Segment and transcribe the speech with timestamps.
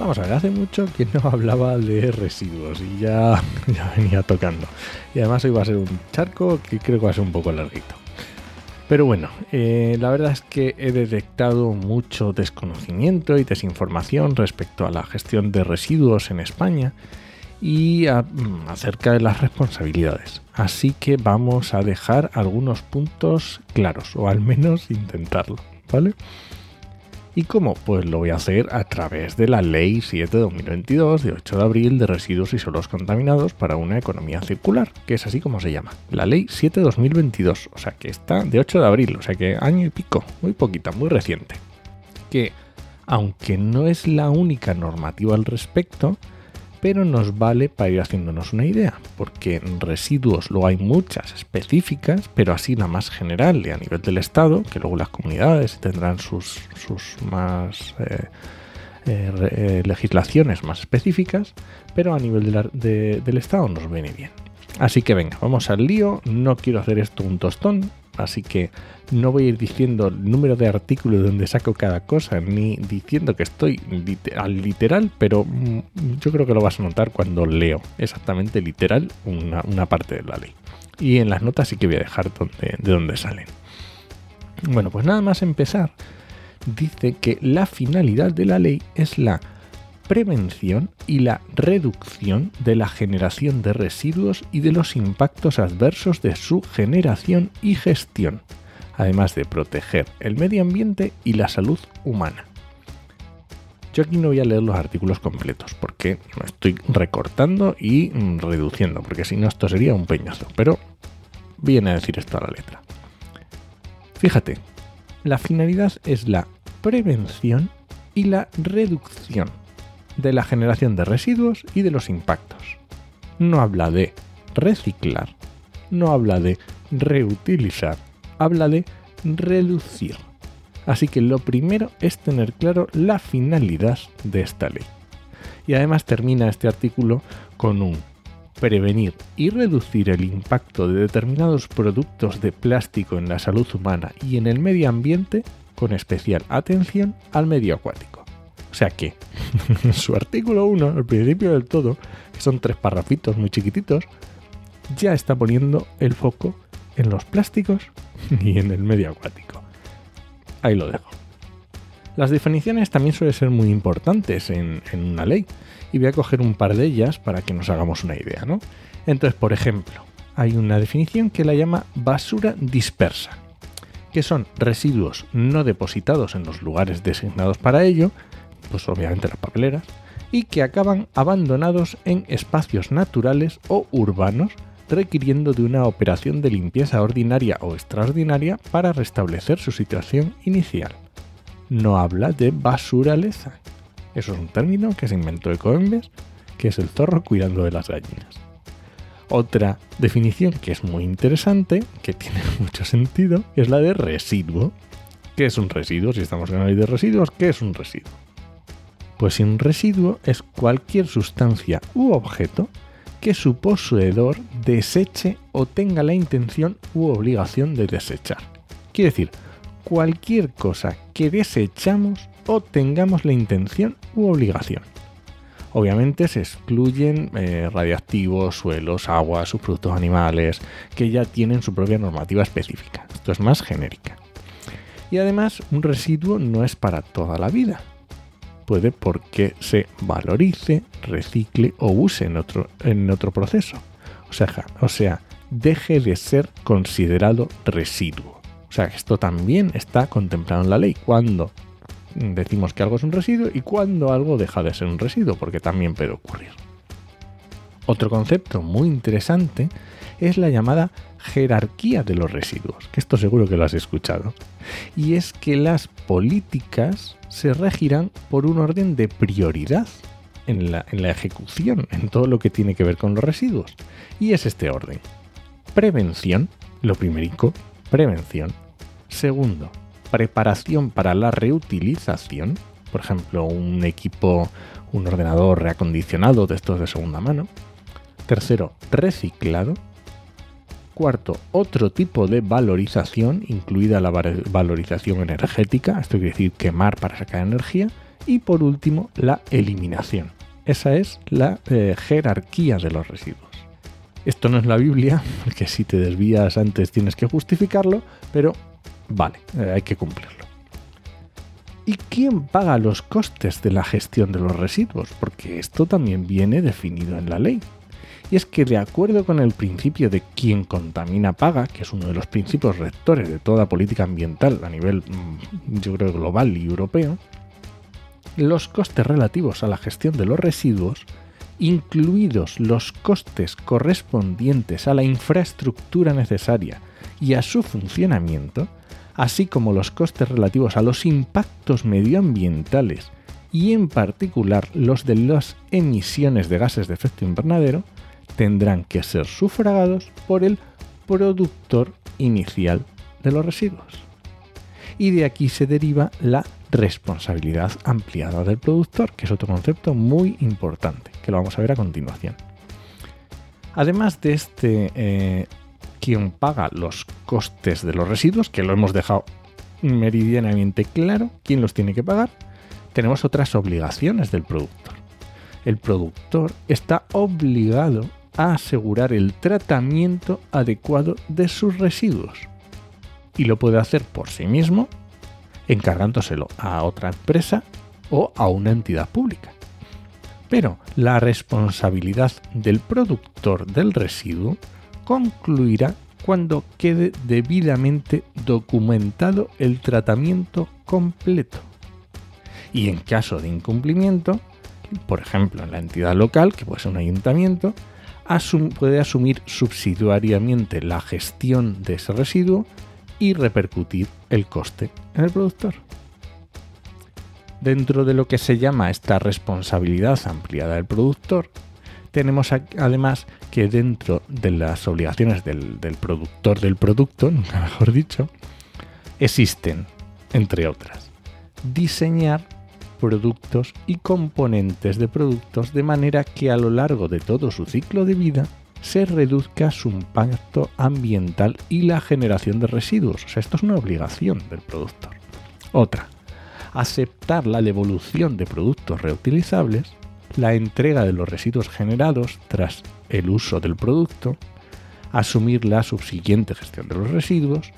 [0.00, 3.40] Vamos a ver, hace mucho que no hablaba de residuos y ya,
[3.96, 4.66] venía tocando.
[5.14, 7.32] Y además hoy va a ser un charco que creo que va a ser un
[7.32, 7.94] poco larguito.
[8.88, 14.90] Pero bueno, eh, la verdad es que he detectado mucho desconocimiento y desinformación respecto a
[14.90, 16.92] la gestión de residuos en España
[17.60, 20.40] y mm, acerca de las responsabilidades.
[20.54, 25.56] Así que vamos a dejar algunos puntos claros, o al menos intentarlo,
[25.92, 26.14] ¿vale?
[27.34, 27.74] ¿Y cómo?
[27.74, 31.58] Pues lo voy a hacer a través de la Ley 7 de 2022 de 8
[31.58, 35.60] de abril de residuos y suelos contaminados para una economía circular, que es así como
[35.60, 35.92] se llama.
[36.10, 39.36] La Ley 7 de 2022, o sea que está de 8 de abril, o sea
[39.36, 41.54] que año y pico, muy poquita, muy reciente.
[42.30, 42.52] Que,
[43.06, 46.18] aunque no es la única normativa al respecto,
[46.80, 52.28] pero nos vale para ir haciéndonos una idea, porque en residuos luego hay muchas específicas,
[52.34, 56.18] pero así la más general y a nivel del Estado, que luego las comunidades tendrán
[56.18, 58.24] sus, sus más eh,
[59.06, 61.54] eh, eh, legislaciones más específicas,
[61.94, 64.30] pero a nivel del Estado nos viene bien.
[64.78, 67.90] Así que venga, vamos al lío, no quiero hacer esto un tostón,
[68.22, 68.70] así que
[69.10, 73.34] no voy a ir diciendo el número de artículos donde saco cada cosa, ni diciendo
[73.34, 73.80] que estoy
[74.36, 75.80] al literal, pero mm,
[76.20, 80.36] yo creo que lo vas a notar cuando leo exactamente literal una, parte de la
[80.36, 80.52] ley.
[80.98, 83.46] Y en las notas sí que voy a dejar de dónde salen.
[84.62, 85.92] Bueno, pues nada más empezar,
[86.76, 89.40] dice que la finalidad de la ley es la
[90.10, 96.34] prevención y la reducción de la generación de residuos y de los impactos adversos de
[96.34, 98.42] su generación y gestión,
[98.96, 102.44] además de proteger el medio ambiente y la salud humana.
[103.94, 109.24] Yo aquí no voy a leer los artículos completos porque estoy recortando y reduciendo, porque
[109.24, 110.80] si no esto sería un peñazo, pero
[111.56, 112.82] viene a decir esto a la letra.
[114.18, 114.58] Fíjate,
[115.22, 116.48] la finalidad es la
[116.82, 117.70] prevención
[118.12, 119.59] y la reducción
[120.20, 122.78] de la generación de residuos y de los impactos.
[123.38, 124.12] No habla de
[124.54, 125.34] reciclar,
[125.90, 126.58] no habla de
[126.90, 127.96] reutilizar,
[128.38, 128.84] habla de
[129.24, 130.16] reducir.
[130.86, 134.84] Así que lo primero es tener claro la finalidad de esta ley.
[135.66, 137.22] Y además termina este artículo
[137.56, 137.96] con un
[138.60, 144.36] prevenir y reducir el impacto de determinados productos de plástico en la salud humana y
[144.36, 145.42] en el medio ambiente
[145.74, 148.19] con especial atención al medio acuático.
[148.70, 149.14] O sea que,
[149.92, 151.96] su artículo 1, al principio del todo,
[152.32, 154.04] que son tres parrafitos muy chiquititos,
[154.96, 156.54] ya está poniendo el foco
[156.96, 157.82] en los plásticos
[158.40, 159.62] y en el medio acuático.
[160.62, 161.10] Ahí lo dejo.
[162.16, 165.46] Las definiciones también suelen ser muy importantes en, en, una ley
[165.92, 168.60] y voy a coger un par de ellas para que nos hagamos una idea, ¿no?
[169.06, 170.04] Entonces, por ejemplo,
[170.36, 173.30] hay una definición que la llama basura dispersa,
[174.12, 178.10] que son residuos no depositados en los lugares designados para ello,
[178.70, 179.82] pues obviamente las papeleras,
[180.32, 184.52] y que acaban abandonados en espacios naturales o urbanos,
[184.88, 190.92] requiriendo de una operación de limpieza ordinaria o extraordinaria para restablecer su situación inicial.
[191.68, 193.60] No habla de basuraleza.
[194.14, 196.10] Eso es un término que se inventó Ecoembes,
[196.58, 198.40] que es el zorro cuidando de las gallinas.
[199.28, 204.72] Otra definición que es muy interesante, que tiene mucho sentido, es la de residuo.
[205.36, 206.12] ¿Qué es un residuo?
[206.12, 208.10] Si estamos en la ley de residuos, ¿qué es un residuo?
[209.20, 212.70] Pues un residuo es cualquier sustancia u objeto
[213.20, 218.38] que su poseedor deseche o tenga la intención u obligación de desechar.
[218.94, 219.30] Quiere decir,
[219.84, 224.84] cualquier cosa que desechamos o tengamos la intención u obligación.
[225.74, 230.62] Obviamente se excluyen eh, radiactivos, suelos, aguas, subproductos animales,
[230.94, 233.06] que ya tienen su propia normativa específica.
[233.12, 234.16] Esto es más genérica.
[235.10, 237.82] Y además, un residuo no es para toda la vida,
[238.70, 243.76] puede porque se valorice, recicle o use en otro, en otro proceso.
[244.28, 248.40] O sea, o sea, deje de ser considerado residuo.
[248.68, 250.94] O sea, esto también está contemplado en la ley.
[250.94, 251.50] Cuando
[252.14, 255.58] decimos que algo es un residuo y cuando algo deja de ser un residuo, porque
[255.58, 256.50] también puede ocurrir.
[257.86, 259.68] Otro concepto muy interesante
[260.20, 264.34] es la llamada jerarquía de los residuos, que esto seguro que lo has escuchado.
[264.96, 269.86] Y es que las políticas se regirán por un orden de prioridad
[270.46, 273.76] en la, en la ejecución, en todo lo que tiene que ver con los residuos.
[274.18, 275.00] Y es este orden.
[275.74, 276.48] Prevención,
[276.82, 277.52] lo primerico,
[277.90, 278.52] prevención.
[279.08, 279.70] Segundo,
[280.10, 282.58] preparación para la reutilización,
[282.90, 284.48] por ejemplo, un equipo,
[284.92, 287.46] un ordenador reacondicionado de estos de segunda mano.
[288.26, 289.74] Tercero, reciclado.
[291.00, 297.40] Cuarto, otro tipo de valorización, incluida la valorización energética, esto quiere decir quemar para sacar
[297.40, 297.88] energía.
[298.26, 300.30] Y por último, la eliminación.
[300.66, 303.48] Esa es la eh, jerarquía de los residuos.
[304.26, 308.52] Esto no es la Biblia, porque si te desvías antes tienes que justificarlo, pero
[309.08, 310.44] vale, eh, hay que cumplirlo.
[311.86, 315.08] ¿Y quién paga los costes de la gestión de los residuos?
[315.18, 317.58] Porque esto también viene definido en la ley.
[318.30, 322.06] Y es que de acuerdo con el principio de quien contamina paga, que es uno
[322.06, 326.66] de los principios rectores de toda política ambiental a nivel, mm, yo creo, global y
[326.66, 327.18] europeo,
[328.36, 331.04] los costes relativos a la gestión de los residuos,
[331.58, 336.80] incluidos los costes correspondientes a la infraestructura necesaria
[337.20, 338.68] y a su funcionamiento,
[339.14, 343.10] así como los costes relativos a los impactos medioambientales
[343.52, 347.82] y en particular los de las emisiones de gases de efecto invernadero,
[348.36, 350.58] tendrán que ser sufragados por el
[351.06, 352.84] productor inicial
[353.22, 354.00] de los residuos.
[354.98, 360.36] Y de aquí se deriva la responsabilidad ampliada del productor, que es otro concepto muy
[360.40, 362.36] importante, que lo vamos a ver a continuación.
[363.74, 365.46] Además de este eh,
[366.00, 369.24] quien paga los costes de los residuos, que lo hemos dejado
[369.82, 372.30] meridianamente claro, quién los tiene que pagar,
[372.92, 374.94] tenemos otras obligaciones del productor.
[375.64, 378.06] El productor está obligado
[378.40, 382.38] asegurar el tratamiento adecuado de sus residuos
[383.36, 384.88] y lo puede hacer por sí mismo,
[385.68, 387.62] encargándoselo a otra empresa
[388.10, 389.52] o a una entidad pública.
[390.48, 394.56] Pero la responsabilidad del productor del residuo
[395.04, 395.94] concluirá
[396.24, 401.58] cuando quede debidamente documentado el tratamiento completo.
[402.72, 404.40] Y en caso de incumplimiento,
[405.06, 407.74] por ejemplo en la entidad local, que puede ser un ayuntamiento,
[408.78, 412.64] puede asumir subsidiariamente la gestión de ese residuo
[413.18, 415.74] y repercutir el coste en el productor.
[417.60, 421.50] Dentro de lo que se llama esta responsabilidad ampliada del productor,
[422.12, 428.28] tenemos además que dentro de las obligaciones del, productor del producto, nunca mejor dicho,
[429.18, 429.86] existen,
[430.32, 431.10] entre otras,
[431.64, 432.59] diseñar
[433.00, 438.04] productos y componentes de productos de manera que a lo largo de todo su ciclo
[438.04, 438.46] de vida
[438.82, 443.24] se reduzca su impacto ambiental y la generación de residuos.
[443.24, 445.16] O sea, esto es una obligación del productor.
[445.72, 446.08] Otra,
[446.72, 449.92] aceptar la devolución de productos reutilizables
[450.36, 454.36] la entrega de los residuos generados tras el uso del producto,
[455.12, 457.72] asumir la subsiguiente gestión de los residuos,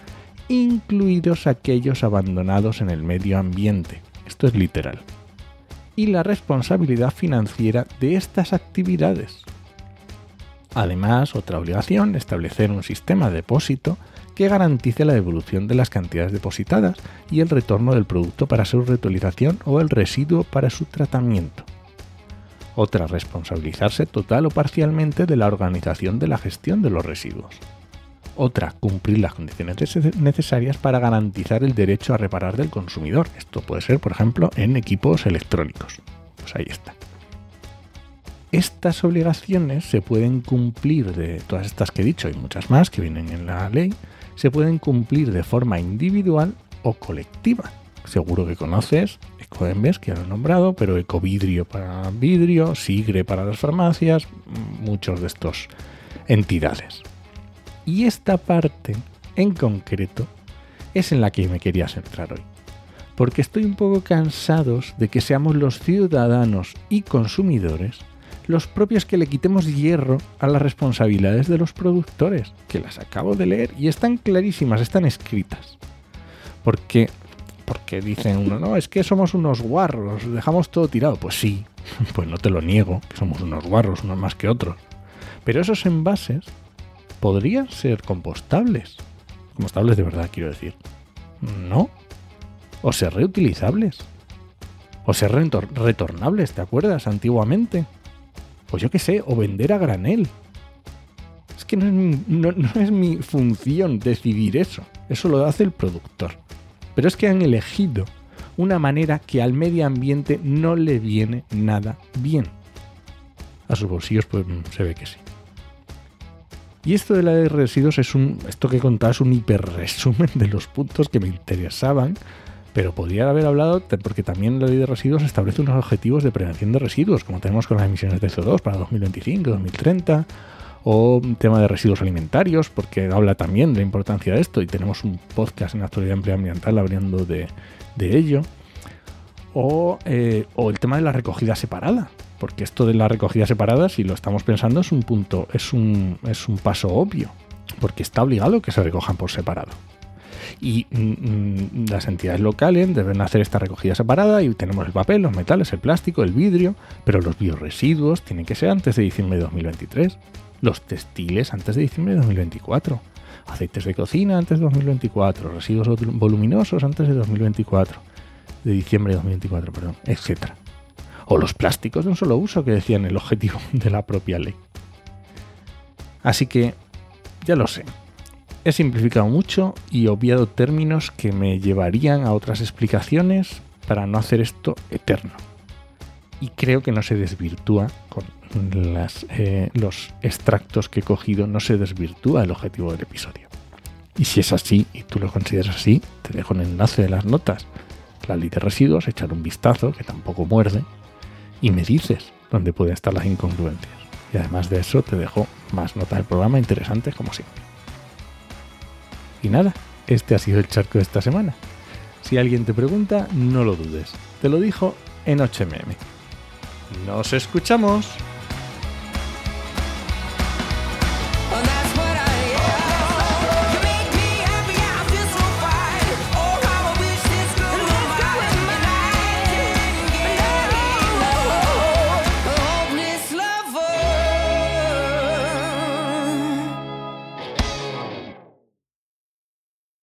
[0.48, 4.02] incluidos aquellos abandonados en el medio ambiente.
[4.26, 5.00] Esto es literal.
[5.96, 9.42] Y la responsabilidad financiera de estas actividades.
[10.74, 13.98] Además, otra obligación, establecer un sistema de depósito
[14.34, 16.96] que garantice la devolución de las cantidades depositadas
[17.30, 21.64] y el retorno del producto para su reutilización o el residuo para su tratamiento.
[22.74, 27.54] Otra, responsabilizarse total o parcialmente de la organización de la gestión de los residuos.
[28.36, 29.76] Otra, cumplir las condiciones
[30.16, 33.28] necesarias para garantizar el derecho a reparar del consumidor.
[33.36, 36.00] Esto puede ser, por ejemplo, en equipos electrónicos.
[36.36, 36.94] Pues ahí está.
[38.50, 43.00] Estas obligaciones se pueden cumplir de todas estas que he dicho y muchas más que
[43.00, 43.94] vienen en la ley,
[44.34, 47.70] se pueden cumplir de forma individual o colectiva.
[48.04, 53.44] Seguro que conoces Ecoembes, que ya lo he nombrado, pero Ecovidrio para vidrio, Sigre para
[53.44, 54.26] las farmacias,
[54.80, 55.68] muchos de estos
[56.26, 57.02] entidades.
[57.84, 58.94] Y esta parte
[59.36, 60.26] en concreto
[60.94, 62.42] es en la que me quería centrar hoy.
[63.16, 68.00] Porque estoy un poco cansados de que seamos los ciudadanos y consumidores
[68.46, 73.34] los propios que le quitemos hierro a las responsabilidades de los productores, que las acabo
[73.34, 75.78] de leer y están clarísimas, están escritas.
[76.64, 77.08] Porque
[77.64, 81.16] porque dicen uno, no, es que somos unos guarros, dejamos todo tirado.
[81.16, 81.64] Pues sí,
[82.14, 84.76] pues no te lo niego, que somos unos guarros, unos más que otros.
[85.44, 86.44] Pero esos envases
[87.22, 88.96] podrían ser compostables.
[89.54, 90.74] Compostables de verdad, quiero decir.
[91.40, 91.88] No.
[92.82, 93.98] O ser reutilizables.
[95.06, 97.06] O ser retornables, ¿te acuerdas?
[97.06, 97.86] Antiguamente.
[98.66, 100.26] Pues yo qué sé, o vender a granel.
[101.56, 102.50] Es que no
[102.80, 104.82] es mi función decidir eso.
[105.08, 106.32] Eso lo hace el productor.
[106.96, 108.04] Pero es que han elegido
[108.56, 112.46] una manera que al medio ambiente no le viene nada bien.
[113.68, 115.18] a sus bolsillos, pues mm, se ve que sí.
[116.84, 119.62] Y esto de la de residuos es un, esto que he contado es un hiper
[119.62, 122.16] resumen de los puntos que me interesaban,
[122.72, 126.72] pero podría haber hablado porque también la ley de residuos establece unos objetivos de prevención
[126.72, 130.26] de residuos, como tenemos con las emisiones de CO2 para 2025, 2030,
[130.84, 135.04] o tema de residuos alimentarios, porque habla también de la importancia de esto y tenemos
[135.04, 137.46] un podcast en actualidad ambiental hablando de,
[138.00, 138.42] ello,
[139.54, 142.10] o, eh, o el tema de la recogida separada,
[142.42, 146.18] porque esto de la recogida separada, si lo estamos pensando, es un punto, es un,
[146.24, 147.30] es un paso obvio,
[147.80, 149.70] porque está obligado que se recojan por separado.
[150.60, 155.22] Y mm, mm, las entidades locales deben hacer esta recogida separada y tenemos el papel,
[155.22, 159.36] los metales, el plástico, el vidrio, pero los bioresiduos tienen que ser antes de diciembre
[159.36, 160.18] de 2023,
[160.62, 163.00] los textiles antes de diciembre de 2024,
[163.46, 165.86] aceites de cocina antes de 2024, residuos
[166.18, 168.00] voluminosos antes de 2024,
[168.64, 170.56] de diciembre de 2024, perdón, etcétera
[171.32, 174.54] o los plásticos de un solo uso que decían el objetivo de la propia ley.
[176.22, 176.74] Así que,
[177.46, 177.84] ya lo sé,
[178.64, 184.40] he simplificado mucho y obviado términos que me llevarían a otras explicaciones para no hacer
[184.40, 185.32] esto eterno.
[186.40, 188.24] Y creo que no se desvirtúa con
[189.30, 193.48] eh, los extractos que he cogido, no se desvirtúa el objetivo del episodio.
[194.18, 197.24] Y si es así y tú lo consideras así, te dejo un enlace de las
[197.24, 197.66] notas.
[198.28, 200.84] La ley de residuos, echar un vistazo, que tampoco muerde,
[201.62, 203.92] y me dices dónde pueden estar las incongruencias.
[204.34, 207.62] Y además de eso te dejo más notas del programa interesantes como siempre.
[209.42, 209.72] Y nada,
[210.06, 211.54] este ha sido el charco de esta semana.
[212.22, 214.12] Si alguien te pregunta, no lo dudes.
[214.40, 215.96] Te lo dijo en 8mm.
[217.06, 218.06] ¡Nos escuchamos!